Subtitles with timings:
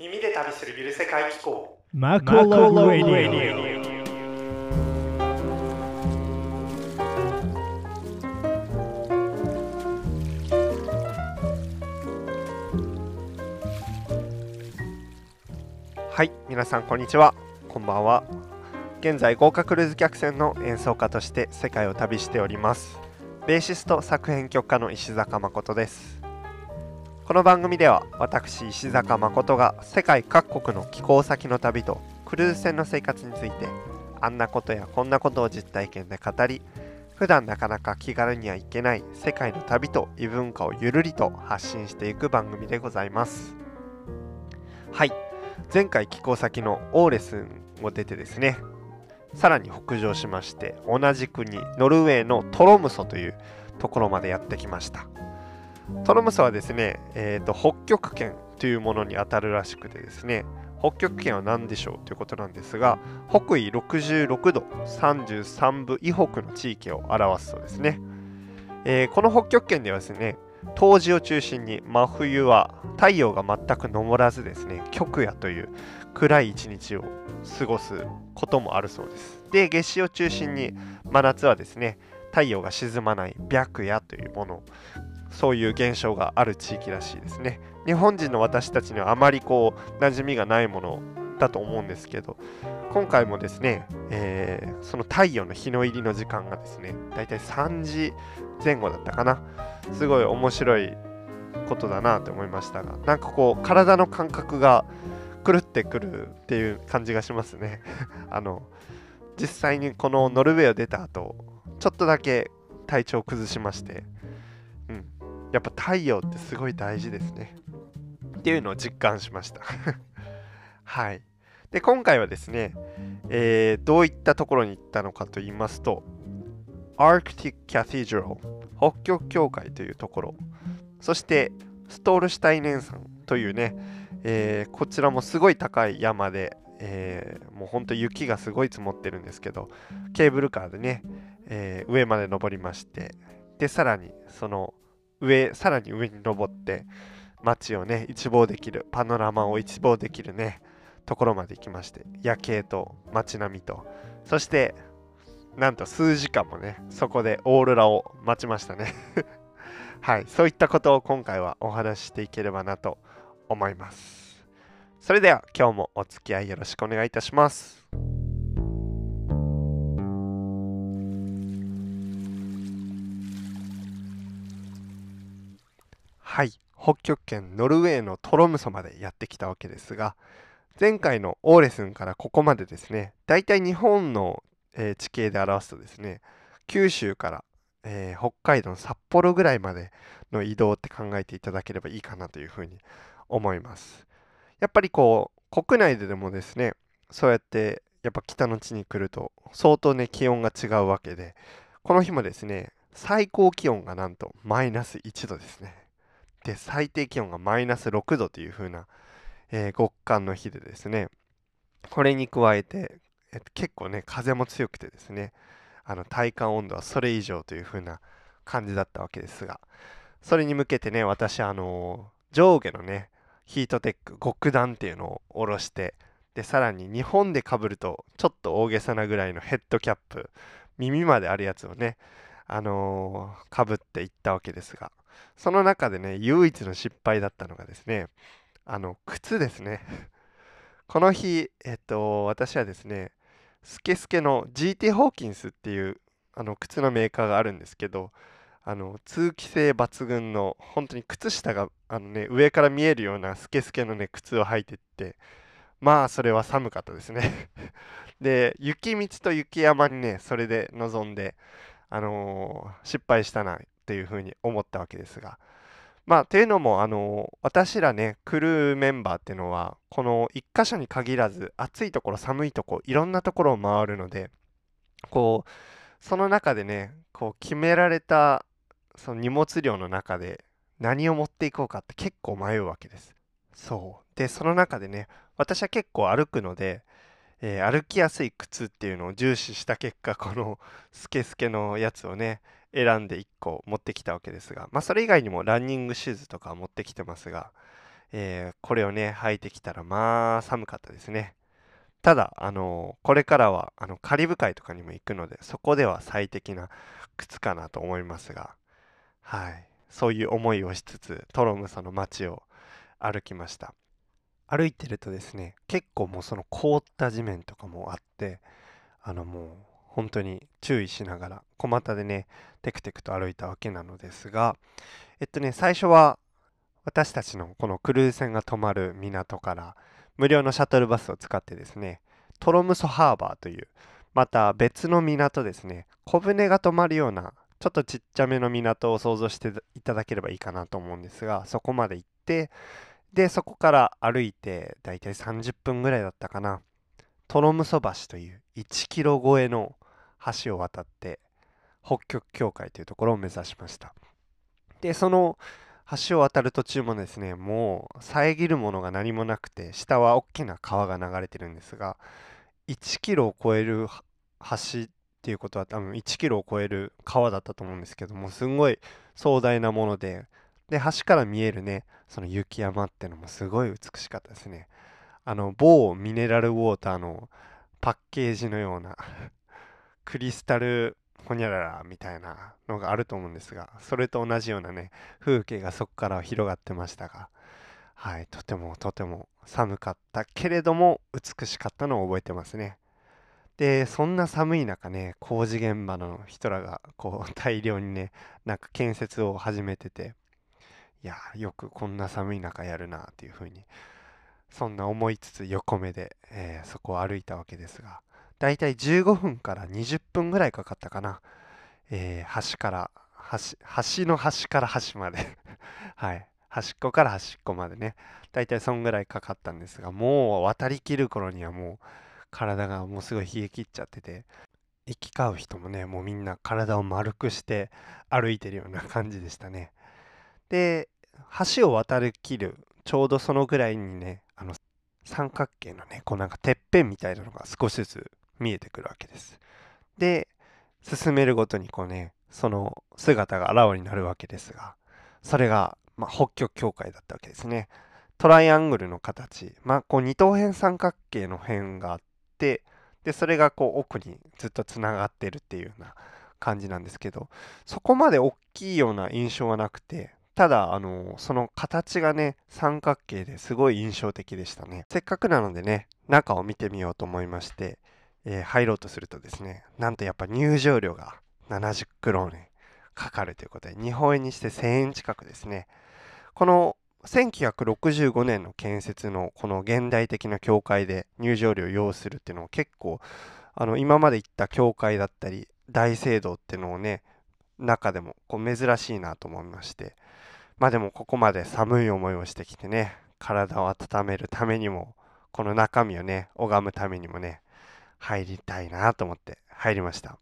[0.00, 1.78] 耳で旅するゆる世界機構。
[1.92, 3.84] マコロラディ
[16.10, 17.34] はい皆さんこんにちは。
[17.68, 18.24] こんばんは。
[19.00, 22.98] 現在豪華クルーズ客船の演奏家として世界を旅しております。
[23.46, 26.19] ベーシスト作編曲家の石坂誠です
[27.30, 33.68] この番組では私石坂誠が世界各国の寄港先の旅とクルーズ船の生活について
[34.20, 36.60] あんなことやこんなことを実体験で語り
[37.14, 43.54] 普段なかなか気軽には行けない世界の旅と異文化をゆるりと発信していく番組でございます。
[44.90, 45.12] はい。
[45.72, 48.58] 前回寄港先のオーレスンを出てですね。
[49.34, 53.38] さらに北上しまして同じ国ノルウェーのトロムソという
[53.78, 55.06] ところまでやってきました。
[56.04, 60.44] トロムソはですね、えーと、北極圏というものにあたるらしくてですね
[60.80, 68.00] 北極圏は何でしょうということなんですが北緯66度33分以北の地域を表すそうですね、
[68.84, 70.36] えー、この北極圏ではですね
[70.74, 75.68] 冬至を中心に真冬は太陽が全く昇らずですね極夜という
[76.14, 77.04] 暗い一日を
[77.58, 79.44] 過ごすこともあるそうです。
[79.52, 80.72] で夏至を中心に
[81.04, 81.98] 真夏はですね
[82.30, 84.62] 太陽が沈まない白夜というもの
[85.30, 87.60] そういう現象がある地域らしいですね。
[87.86, 91.02] 日本人の私たちにはあまりこう馴染みがないもの
[91.38, 92.36] だと思うんですけど
[92.92, 98.12] 今回もですね、えー、その太陽の日の入りの時間がですねだいたい3時
[98.62, 99.42] 前後だったかな。
[99.92, 100.96] すごい面白い
[101.68, 104.84] ことだなと思いましたがなんかこう体の感覚が
[105.46, 107.82] 狂ってくるっていう感じがしますね。
[108.30, 108.62] あの
[109.38, 111.36] 実際にこのノルウェーを出た後
[111.78, 112.50] ちょっとだけ
[112.86, 114.04] 体調を崩しまして
[115.52, 117.56] やっぱ太陽ってすごい大事ですね。
[118.38, 119.60] っていうのを実感しました。
[120.84, 121.22] はい。
[121.70, 122.74] で今回はですね、
[123.28, 126.02] えー、どういったところに行ったのかと言いますと
[126.96, 128.38] Arctic Cathedral
[128.76, 130.34] 北極教会というところ
[131.00, 131.52] そして
[131.88, 133.76] ストールシュタイネン山というね、
[134.24, 139.68] えー、こちらもすごい高い山で、えー、もうほんと雪がすごい積もってるんですけど
[140.12, 141.02] ケーブルカーでね、
[141.46, 143.14] え、上まで登りまして
[143.58, 144.74] でさらにその
[145.20, 146.86] 上さらに上に登って
[147.42, 150.60] 街をね一望できるパノラマを一望できるね
[151.06, 153.86] ところまで行きまして夜景と街並みと
[154.24, 154.74] そして
[155.56, 158.94] なんと数時間もね、そこでオーロラを待ちましたね
[160.00, 162.96] はい、そういったことを今回はお話ししていければなと
[163.48, 164.46] 思います。
[165.00, 167.86] それでは今日もお付き合いよろしくお願いいたします。
[176.30, 180.16] はい、北極圏ノルウェーのトロムソまでやってきたわけですが、
[180.78, 184.42] 前回のオーレスンからここまでですね、だいたい日本の
[184.74, 186.20] えー、地形で表すとですね
[186.66, 187.44] 九州から、
[187.82, 189.90] えー、北海道の札幌ぐらいまで
[190.32, 192.78] の移動って考えていただければいいかなというふうに
[193.28, 194.06] 思います。
[194.60, 196.74] やっぱりこう国内ででもですね
[197.10, 201.34] そうやってやっぱ北の地に来ると相当ね気温が違うわけで
[201.82, 205.79] この日もですね最高気温がなんとマイナス1度ですね。
[206.44, 208.86] で最低気温がマイナス6度という風な、
[209.52, 211.08] えー、極寒の日でですね
[211.90, 213.00] これに加えて
[213.32, 215.32] えっと、結構ね風も強くてですね
[215.84, 218.00] あの体感温度はそれ以上という風な
[218.44, 219.60] 感じだったわけですが
[220.22, 223.08] それに向けてね私あの上下のね
[223.44, 225.94] ヒートテック極暖っていうのを下ろして
[226.34, 230.30] でさらに日本でかぶるとちょっと大げさなぐらいのヘッドキャップ
[230.78, 231.96] 耳まであるやつをね
[232.46, 234.90] あのー、かぶっていったわけですが
[235.36, 238.06] その中でね唯一の失敗だったのがですね
[238.64, 239.80] あの靴ですね。
[240.86, 243.12] この日えっと私はですね
[243.62, 246.00] スケスケの GT ホーキンスっていう
[246.34, 248.12] あの靴のメーカーがあるんですけど
[248.62, 255.16] あの通気性抜群の本当に靴下があの、ね、上から見えるようなスケスケの、ね、靴を履いてって
[255.80, 257.48] まあそれは寒かったですね。
[258.20, 261.34] で雪道と雪山にねそれで臨んで、
[261.88, 263.58] あのー、失敗したな
[263.90, 265.38] っていうふうに思ったわけですが
[266.06, 274.30] まあ、というのも、あの、私らね、クルーメンバーっていうのは、この1箇所に限らず、暑いところ、寒いところ、いろんなところを回るので、
[275.10, 275.50] こう、
[276.04, 278.44] その中でね、こう、決められた、
[278.96, 280.44] その荷物量の中で、
[280.80, 283.14] 何を持っていこうかって結構迷うわけです。
[283.54, 284.18] そう。
[284.18, 285.06] で、その中でね、
[285.36, 286.82] 私は結構歩くので、
[287.40, 290.58] えー、歩きやすい靴っていうのを重視した結果、この
[290.90, 292.40] スケスケのやつをね、
[292.74, 297.50] 選んで1個持ってきたわけですが、まあ、それ以外にもランニングシューズとか持ってきてますが、
[298.12, 301.34] えーこれをね履いてきたらまあ寒かったですね。
[302.02, 306.70] ただあのこれからはあのカリブ海とかにも行くのでそこでは最適な
[307.16, 308.54] 靴かなと思いますが
[309.22, 309.66] はい。
[309.90, 312.42] そういう思いをしつつトロムソの街を
[312.98, 313.74] 歩きました。
[314.46, 318.40] 歩いてるとですね結構もうその凍った地面とかもあって
[319.02, 322.26] あのもう本当に注意しながら小股でね
[322.62, 324.56] テクテクと歩いたわけなのですが
[325.20, 326.18] えっとね最初は
[326.84, 329.76] 私たちのこのクルーズ船が泊まる港から
[330.16, 332.00] 無料のシャトルバスを使ってですね
[332.38, 333.68] トロムソハーバーという
[334.14, 342.50] また別の港ですね小舟が止まるようなちょっとちっちゃめの港を想像していただければいいかなと思うんですがそこまで行って
[343.12, 346.60] でそこから歩いてだいたい30分ぐらいだったかな。
[347.30, 349.76] トロムソ橋という1キロ超えの
[350.42, 351.18] 橋を渡って
[351.84, 353.94] 北極境界というところを目指しました。
[354.80, 355.38] でその
[356.08, 361.96] 橋を渡る途中もですねもう遮るものが何もなくて下は大きな川が流れてるんですが
[362.68, 363.88] 1キロを超える
[364.40, 364.86] 橋っ
[365.22, 368.78] ていうことは多分1キロを超える川だったと思うんですけどもすごい
[369.16, 370.26] 壮大なもので
[370.68, 374.68] で橋から見えるねその雪山っていうのもすごい美しかったですね。
[375.24, 377.28] あの某ミネラルウォーターの
[377.80, 378.96] パッケージのような
[380.10, 384.90] クリスタルホニャララみたいなのがあると思うんですがそれと同じようなね
[385.20, 387.28] 風景がそこから広がってましたが
[387.94, 392.78] はいとてもとても寒かったけれども美しかったのを覚えてますね。
[393.56, 398.10] でそんな寒い中ね工事現場の人らがこう大量にね
[398.44, 400.14] なんか建設を始めてて
[401.04, 403.64] いやよくこんな寒い中やるなっていう風に
[404.48, 408.00] そんな思いつつ横目で、えーそこを歩いたわけですが
[408.40, 411.20] だいたい15分から20分ぐらいかかったかな、
[411.90, 412.90] えー橋から
[413.30, 413.38] 橋
[414.02, 415.38] 橋の端から端まで。
[415.94, 416.26] はい。
[416.48, 417.94] 端っこから端っこまでね。
[418.32, 421.86] だいたいそんぐらいかかったんですがもう渡りきる頃にはもう
[422.30, 424.24] 体がもうすごい冷え切っちゃってて。
[424.86, 427.70] 行き交う人もねもうみんな体を丸くして
[428.08, 429.70] 歩いてるような感じでしたね。
[430.48, 430.88] で
[431.54, 434.54] 橋を渡りきるちょうどそのぐらいにねあの
[435.04, 438.10] 三角形のねこうなんかてっぺんみたいなのが少しずつ
[438.40, 439.38] 見えてくるわけです。
[439.98, 440.28] で
[440.82, 444.74] 進めるごとにこうねその姿があらわになるわけですが
[445.22, 447.68] それが、まあ、北極境界だったわけですね。
[448.18, 452.00] トライアングルの形まあこう二等辺三角形の辺があっ
[452.38, 452.62] て
[453.04, 455.94] でそれがこう奥にずっとつながってるっていうような
[456.38, 457.28] 感じなんですけど
[457.64, 464.86] そこまで大きいような印象はなくてただあのその形がね三角形ですごい印象的でしたね。
[464.90, 467.78] せっかくなのでね中を見てみようと思いまして、
[468.24, 471.14] えー入ろうとするとですねなんとやっぱ入場料が
[471.48, 472.50] 70クローネ
[472.94, 475.66] かかるということで日本円にして1000円近くですね。
[476.34, 483.00] この1965年の建設のこの現代的な教会で入場料を要するっていうのは結構
[483.54, 487.02] あの今まで行った教会だったり大聖堂っていうのをね
[487.58, 489.96] 中でもこう珍しいなと思いまして。
[490.60, 494.94] まあでもここまで寒い思いをしてきてね体を温めるためにも
[495.32, 497.40] この中身をね拝むためにもね
[498.00, 500.18] 入りたいなと思って入りました。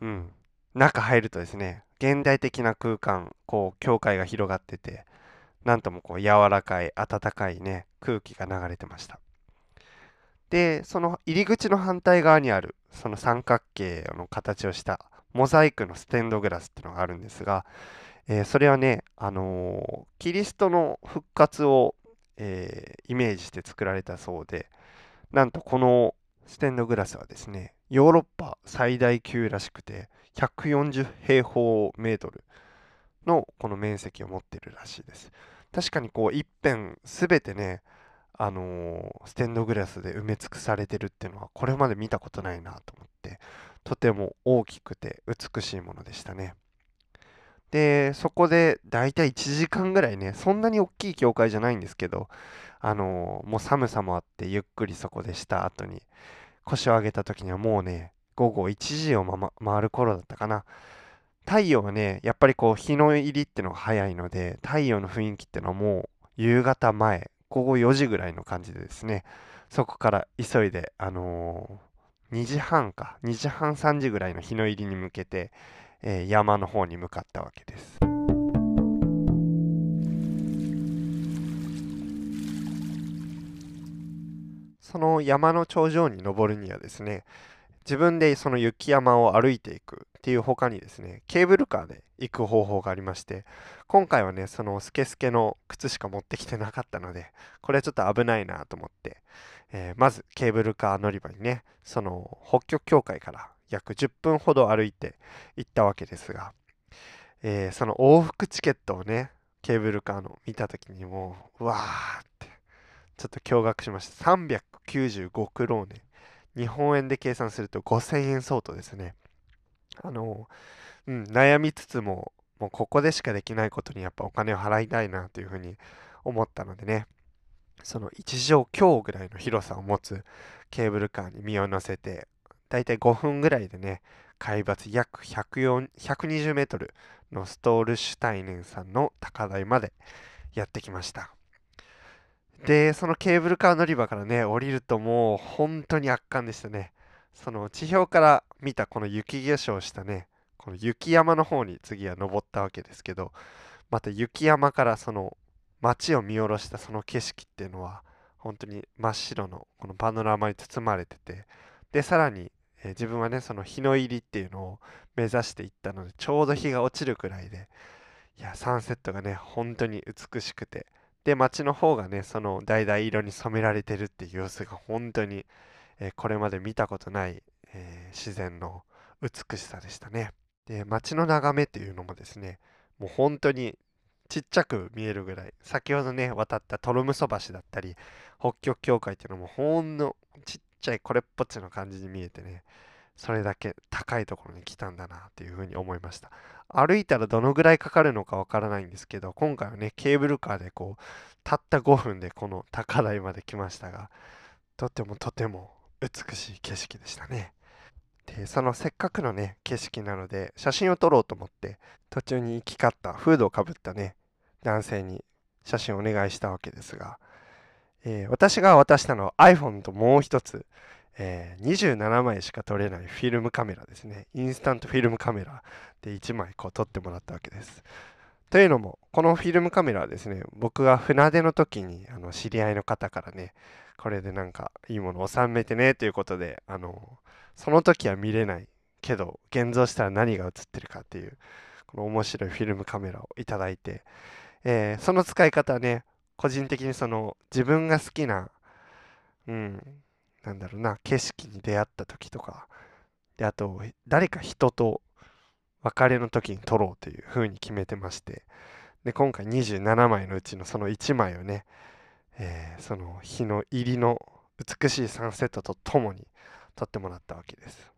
[0.00, 0.30] うん。
[0.74, 5.04] 中入るとですね現代的な空間こう教会が広がってて
[5.64, 9.20] なんともこう柔らかい暖かいね空気が流れてました。
[10.50, 15.00] でその入り口の反対側にあるその三角形の形をした
[15.32, 17.66] モザイクのステンドグラスっていうのがあるんですが、
[18.28, 21.94] えーそれはね、あのーキリストの復活を、
[22.38, 24.68] えーイメージして作られたそうで
[25.32, 26.14] なんとこの
[26.46, 32.44] ステンドグラスはですねヨーロッパ最大級らしくて140平方メートル
[33.26, 35.32] のこの面積を持ってるらしいです。
[35.72, 37.82] 確かにこう一辺すべてね
[38.38, 43.40] あのーステンドグラスで埋め尽くされてるっていうのはこれまで見たことないなと思って
[43.82, 46.54] とても大きくて美しいものでしたね。
[47.76, 52.28] でそこでだいたい1時間ぐらいねそんなに大きい教会じゃないんですけど
[52.80, 56.00] あのーもう寒さもあってゆっくりそこでした後に
[56.64, 60.64] 腰を上げた時にはもうね午後1時を、ま、回る頃だったかな。
[61.44, 69.22] 太陽がねやっぱりこう日の入りってのが早いので太陽の雰囲気ってのはもう夕方前午後4時ぐらいの感じでですね
[69.68, 75.52] そこから急いであのー2時半か2時半3時ぐらいの日の入りに向けて、
[76.02, 77.98] え山の方に向かったわけです。
[84.80, 87.24] その山の頂上に登るにはですね
[87.84, 93.44] 自分でその雪山を歩いていくっていう他にですねケーブルカーで行く方法がありまして
[93.86, 99.18] 今回はねそのスケスケの靴しか持ってきてなかったのでこれはちょっと危ないなと思って、
[99.72, 105.16] えー、まずケーブルカー乗り場にねその北極境界から約10分ほど歩いて
[105.56, 106.52] 行ったわけですが、
[107.42, 109.30] えー、その往復チケットをね
[109.62, 112.48] ケーブルカーの見た時にもううわーって
[113.16, 114.36] ちょっと驚愕しました。
[114.36, 116.02] 395クローネ。
[116.56, 119.14] 日本円で計算すると5000円相当ですね。
[120.02, 120.48] あの、
[121.06, 125.76] うん、悩みつつももうここでしかできないことにやっぱお金を払いたいなというふうに
[126.24, 127.06] 思ったのでね
[127.82, 130.24] その1畳強ぐらいの広さを持つ
[130.70, 132.28] ケーブルカーに身を乗せて
[132.76, 134.02] だいたい5分ぐらいでね
[134.38, 136.92] 海抜約120メートル
[137.32, 139.94] のストールシュタイネンさんの高台まで
[140.54, 141.32] やってきました。
[142.66, 146.92] でそのケーブルカー乗り場からね降りるともう本当に圧巻でしたね。
[147.32, 150.26] その地表から見たこの雪化粧したね
[150.58, 153.32] この雪山の方に次は登ったわけですけど
[153.90, 155.36] また雪山からその
[155.80, 158.02] 街を見下ろしたその景色っていうのは
[158.38, 161.44] 本当に真っ白のこのパノラマに包まれてて
[161.96, 162.52] でさらに、
[162.86, 164.78] えー、自分はねその日の入りっていうのを
[165.16, 167.68] 目指していったのでちょうど日が落ちるくらいで
[168.38, 170.86] いやサンセットがね本当に美しくて
[171.24, 175.44] で街の方がねその橙色に染められてるっていう様子が本当に、
[175.98, 177.42] えー、これまで見たことない、
[177.74, 178.84] えー、自然の
[179.20, 180.30] 美しさでしたね。
[180.66, 182.58] で街の眺めっていうのもですね
[182.98, 183.76] もう本当に
[184.28, 187.96] ちっちゃく見えるぐらい先ほどね渡ったトロムソ橋だったり
[188.40, 192.62] 北極境界っていうのもほんのちっちゃいこれっぽっちの感じに見えてね
[193.16, 196.30] それだけ高いところに来たんだなっていうふうに思いました。
[196.68, 201.02] 歩いたらどのぐらいかかるのかわからないんですけど今回はねケーブルカーでこう
[201.44, 204.10] たった5分でこの高台まで来ましたが
[204.76, 207.52] とてもとても美しい景色でしたね。
[208.26, 211.78] でそのせっかくのね景色なので写真を撮ろうと思って
[212.10, 214.16] 途中に行き交ったフードをかぶったね
[214.62, 215.24] 男性に
[215.64, 217.18] 写真をお願いしたわけですが、
[218.06, 220.64] えー、私が渡したのは iPhone ともう一つ
[221.18, 224.26] えー、27枚しか撮れないフィルムカメラですね。
[224.34, 225.62] インスタントフィルムカメラ
[226.02, 227.82] で1枚こう撮ってもらったわけです。
[228.50, 233.54] というのも、このフィルムカメラはですね、僕が船出の時にあの知り合いの方からね、
[233.96, 237.18] これでなんかいいもの収めてねということで、あの
[237.56, 238.68] その時は見れない
[239.00, 241.38] けど、現像したら何が映ってるかっていう、
[241.86, 244.04] この面白いフィルムカメラをいただいて、
[244.64, 246.04] えー、その使い方はね、
[246.36, 248.50] 個人的にその自分が好きな、
[249.46, 249.82] うん、
[250.44, 252.68] なんだろうな、景色に出会った時とか、
[253.36, 255.02] で、あと、誰か人と
[255.82, 258.44] 別れの時に撮ろうという風に決めてまして、
[259.04, 261.64] で、今回27枚のうちのその1枚をね、
[262.38, 264.18] えー、その日の入りの
[264.58, 266.26] 美しいサンセットとともに
[266.74, 267.92] 撮ってもらったわけです。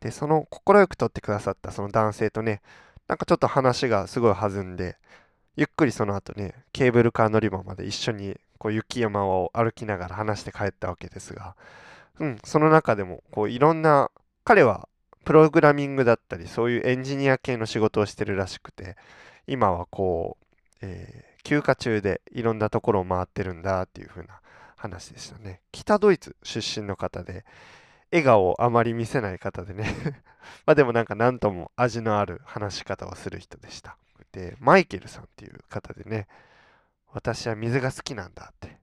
[0.00, 2.62] で、その快く撮ってくださったその男性とね、
[3.08, 4.96] なんかちょっと話がすごい弾んで、
[5.56, 11.56] ゆっくりその後ね、ケーブルカー乗り場まで一緒にこう雪山を歩きながら話して帰ったわけですが、
[12.18, 14.10] うん、その中でもこういろんな
[14.44, 14.88] 彼は
[15.24, 18.96] プログラミングだったりそういうエンジニア系の仕事をしてるらしくて
[19.46, 24.40] 今はこう、えー、休暇中でいろんなところを回ってるんだっていう風な
[24.76, 25.60] 話でしたね。
[25.72, 27.44] 北ドイツ出身の方で
[28.12, 29.94] 笑顔をあまり見せない方でね。
[30.66, 33.96] まあでもなんか何とも味のある話し方をする人でした。
[34.32, 36.26] でマイケルさんっていう方でね
[37.12, 38.80] 私は水が好きなんだって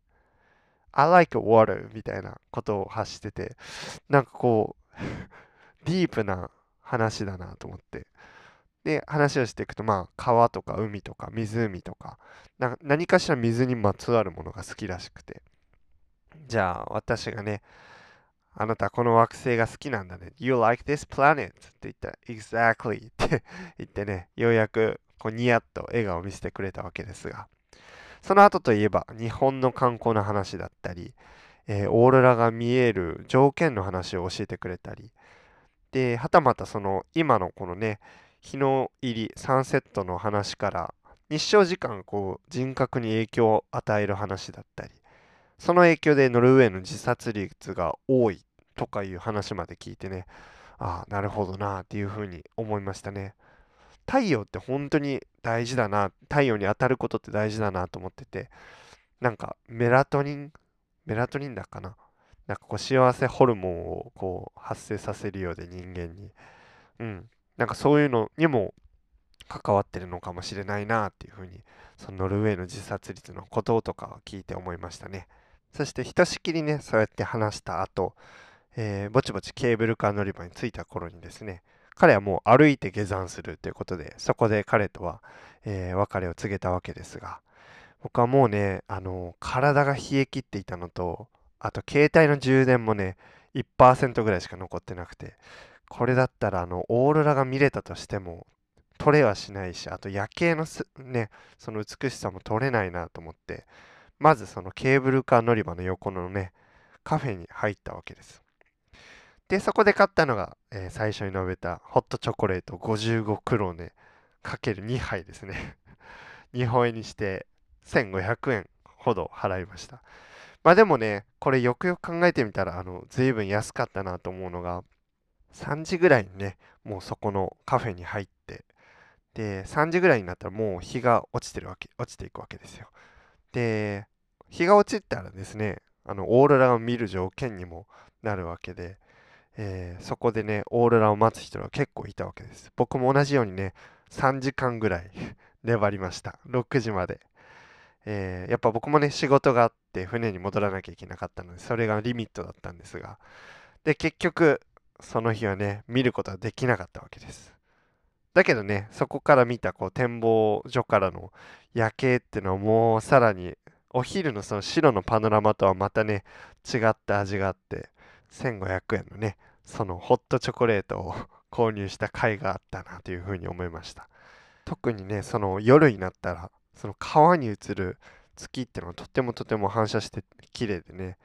[0.98, 3.56] I like water みたいなことを発してて、
[4.10, 4.98] なんかこう、
[5.86, 6.50] ディープな
[6.82, 8.08] 話だなと思って。
[8.84, 12.18] で、話をしていくと、まあ、川とか海とか湖とか、
[12.58, 15.44] な何かしら水にまつわるものが好きらしくて。
[16.48, 17.62] じゃあ、私がね、
[18.56, 20.34] あなたこの惑星が好きなんだね。
[20.38, 21.50] You like this planet?
[21.50, 23.44] って言ったら、Exactly って
[23.78, 27.48] 言ってね、ようやくこうニヤッと笑顔を見せてくれたわけですが。
[28.22, 31.14] その後といえば日本の観光の話だったり、
[31.68, 35.12] えー、オーロラが見える条件の話を教えてくれたり
[35.92, 38.00] ではたまたその今のこのね
[38.42, 40.94] 日の入りサンセットの話から
[41.30, 44.92] 日照時間こう人格に影響を与える話だったり
[45.58, 48.42] その影響でノルウェーの自殺率が多い
[48.76, 50.26] とかいう話まで聞いてね
[50.78, 53.34] ああなるほどなっていうふうに思いましたね。
[54.08, 58.50] 太陽って本当に大事だな太陽に当たることって大事だなと思ってて
[59.22, 60.54] なんかメラトニン
[61.06, 61.96] メラトニンだかな
[62.48, 66.32] なんかこう幸せホルモンをこう発生させるようで人間に。
[67.00, 67.30] うん。
[67.58, 68.74] なんかそういうのにも
[69.50, 71.62] 関わってるのかもしれないなっていうふうに
[71.98, 75.28] そのノルウェーの自殺率のこととか聞いて思いましたね。
[75.74, 78.16] そしてひとしきりねそうやって話した後
[78.78, 81.64] えーぼちぼちケーブルカー乗り場に着いた頃にですね
[81.96, 85.22] 彼はもう歩いて下山するということでそこで彼とは、
[85.66, 87.40] えー別れを告げたわけですが
[88.04, 91.28] 僕はもうねあの体が冷え切っていたのと
[91.60, 93.18] あと携帯の充電もね
[93.56, 95.34] 1%ぐらいしか残ってなくて
[95.90, 98.46] これだったらあのオーロラが見れたとしても
[99.00, 100.66] 撮れはしないしあと夜景の
[101.00, 103.66] ねその美しさも撮れないなと思って
[104.20, 106.52] まずそのケーブルカー乗り場の横のね
[107.04, 108.47] カフェに入ったわけです。
[109.48, 113.94] でそこで買ったのが、えー最初に述べたホットチョコレート55クローネ
[114.42, 115.78] かける2杯ですね。
[116.54, 117.46] 日本円にして
[117.86, 120.02] 1500円ほど払いました。
[120.64, 124.84] まあでもねこれよくよく考えてみたらあの随分安かったなと思うのが
[125.54, 128.66] 3時ぐらいにねもうそこのカフェに入って
[129.34, 132.90] で3時ぐらいになったらもう日が落ちてるわけ落ちていくわけですよ。
[133.54, 134.08] で
[134.50, 137.88] 日が落ちたらですねあのオーロラを見る条件にも
[138.24, 138.98] なるわけで、
[139.58, 142.72] えーそこでねオーロラを待つ人が結構いたわけです。
[142.76, 143.74] 僕も同じようにね
[144.12, 145.12] 3時間ぐらい
[145.64, 146.40] 粘りました。
[146.48, 147.20] 6時まで、
[148.06, 153.20] えーやっぱ僕もね仕事があって船に戻らなきゃいけなかったのでそれがリミットだったんですが。
[153.84, 154.62] で結局
[155.00, 157.54] その日はね見ることはできなかったわけです。
[158.34, 161.34] だけどねそこから見たこう展望所からの
[161.74, 163.56] 夜景っていうのはもうさらに
[163.90, 166.24] お昼のその白のパノラマとはまたね
[166.72, 167.90] 違った味があって
[168.30, 169.38] 1500円のね
[169.68, 171.16] そのホットチョコレートを
[171.52, 174.10] 購入した甲斐があったなというふうに思いました。
[174.66, 177.98] 特にねその夜になったらその川に映る
[178.36, 181.18] 月っていうのはとてもとても反射して綺麗でね、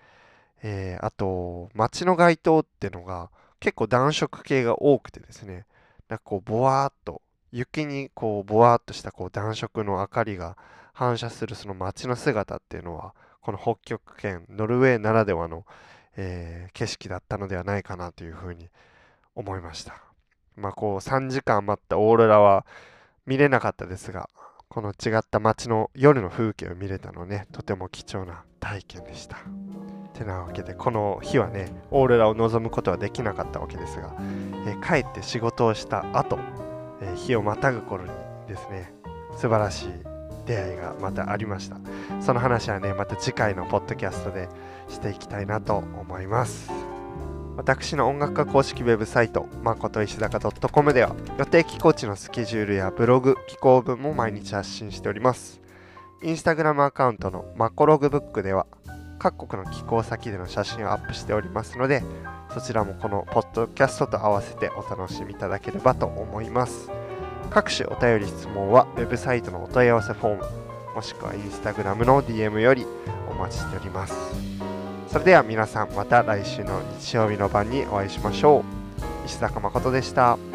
[0.63, 3.31] えーあと街の街灯っていうのが
[3.61, 5.67] 結構暖色系が多くてですね。
[6.09, 7.23] なんかこうボワーっと
[7.53, 10.57] 雪にこうボワーっとしたこう暖色の明かりが
[10.93, 15.65] 反射するその街の姿っていうのはこの北極圏ノルウェーならではの、
[16.16, 18.69] えー景色だったのではないかなというふうに
[19.35, 20.02] 思いました。
[20.57, 22.66] まあこう3時間待ったオーロラは
[23.26, 24.28] 見れなかったですが
[24.69, 29.37] この違った街の夜の風景を見れたのねとても貴重な体験でした。
[30.14, 34.14] てなわけでこの日はねオーロラを望むことはできなかったわけですが、
[34.66, 36.38] えー帰って仕事をした後、
[37.01, 38.11] えー日をまたぐ頃に
[38.48, 38.92] ですね
[39.37, 39.88] 素晴らしい
[40.46, 41.77] 出会いがまたありました。
[42.20, 44.48] その話はねまた次回のポッドキャストで
[44.92, 46.70] していきたいなと思います。
[47.57, 55.61] 私の音楽家公式ウェブサイトまこと石坂 .com では予定寄港地のスケジュールやブログ寄稿文も毎日発信しております。
[56.22, 58.66] インスタグラムアカウントのマコログブックでは
[59.18, 62.02] 各国の寄港先での写真をアップしておりますので
[62.55, 66.90] そちらもこのポッドキャストと合わせてお楽しみいただければと思います。
[67.50, 72.87] 各種お便り質問はウェブサイトのお問い合わせフォームもしくはインスタグラムの DM より
[73.31, 74.62] お待ちしております。
[75.12, 78.64] それでは皆さんまた来週の日曜日の晩にお会いしましょ
[79.22, 80.52] う石坂誠でした。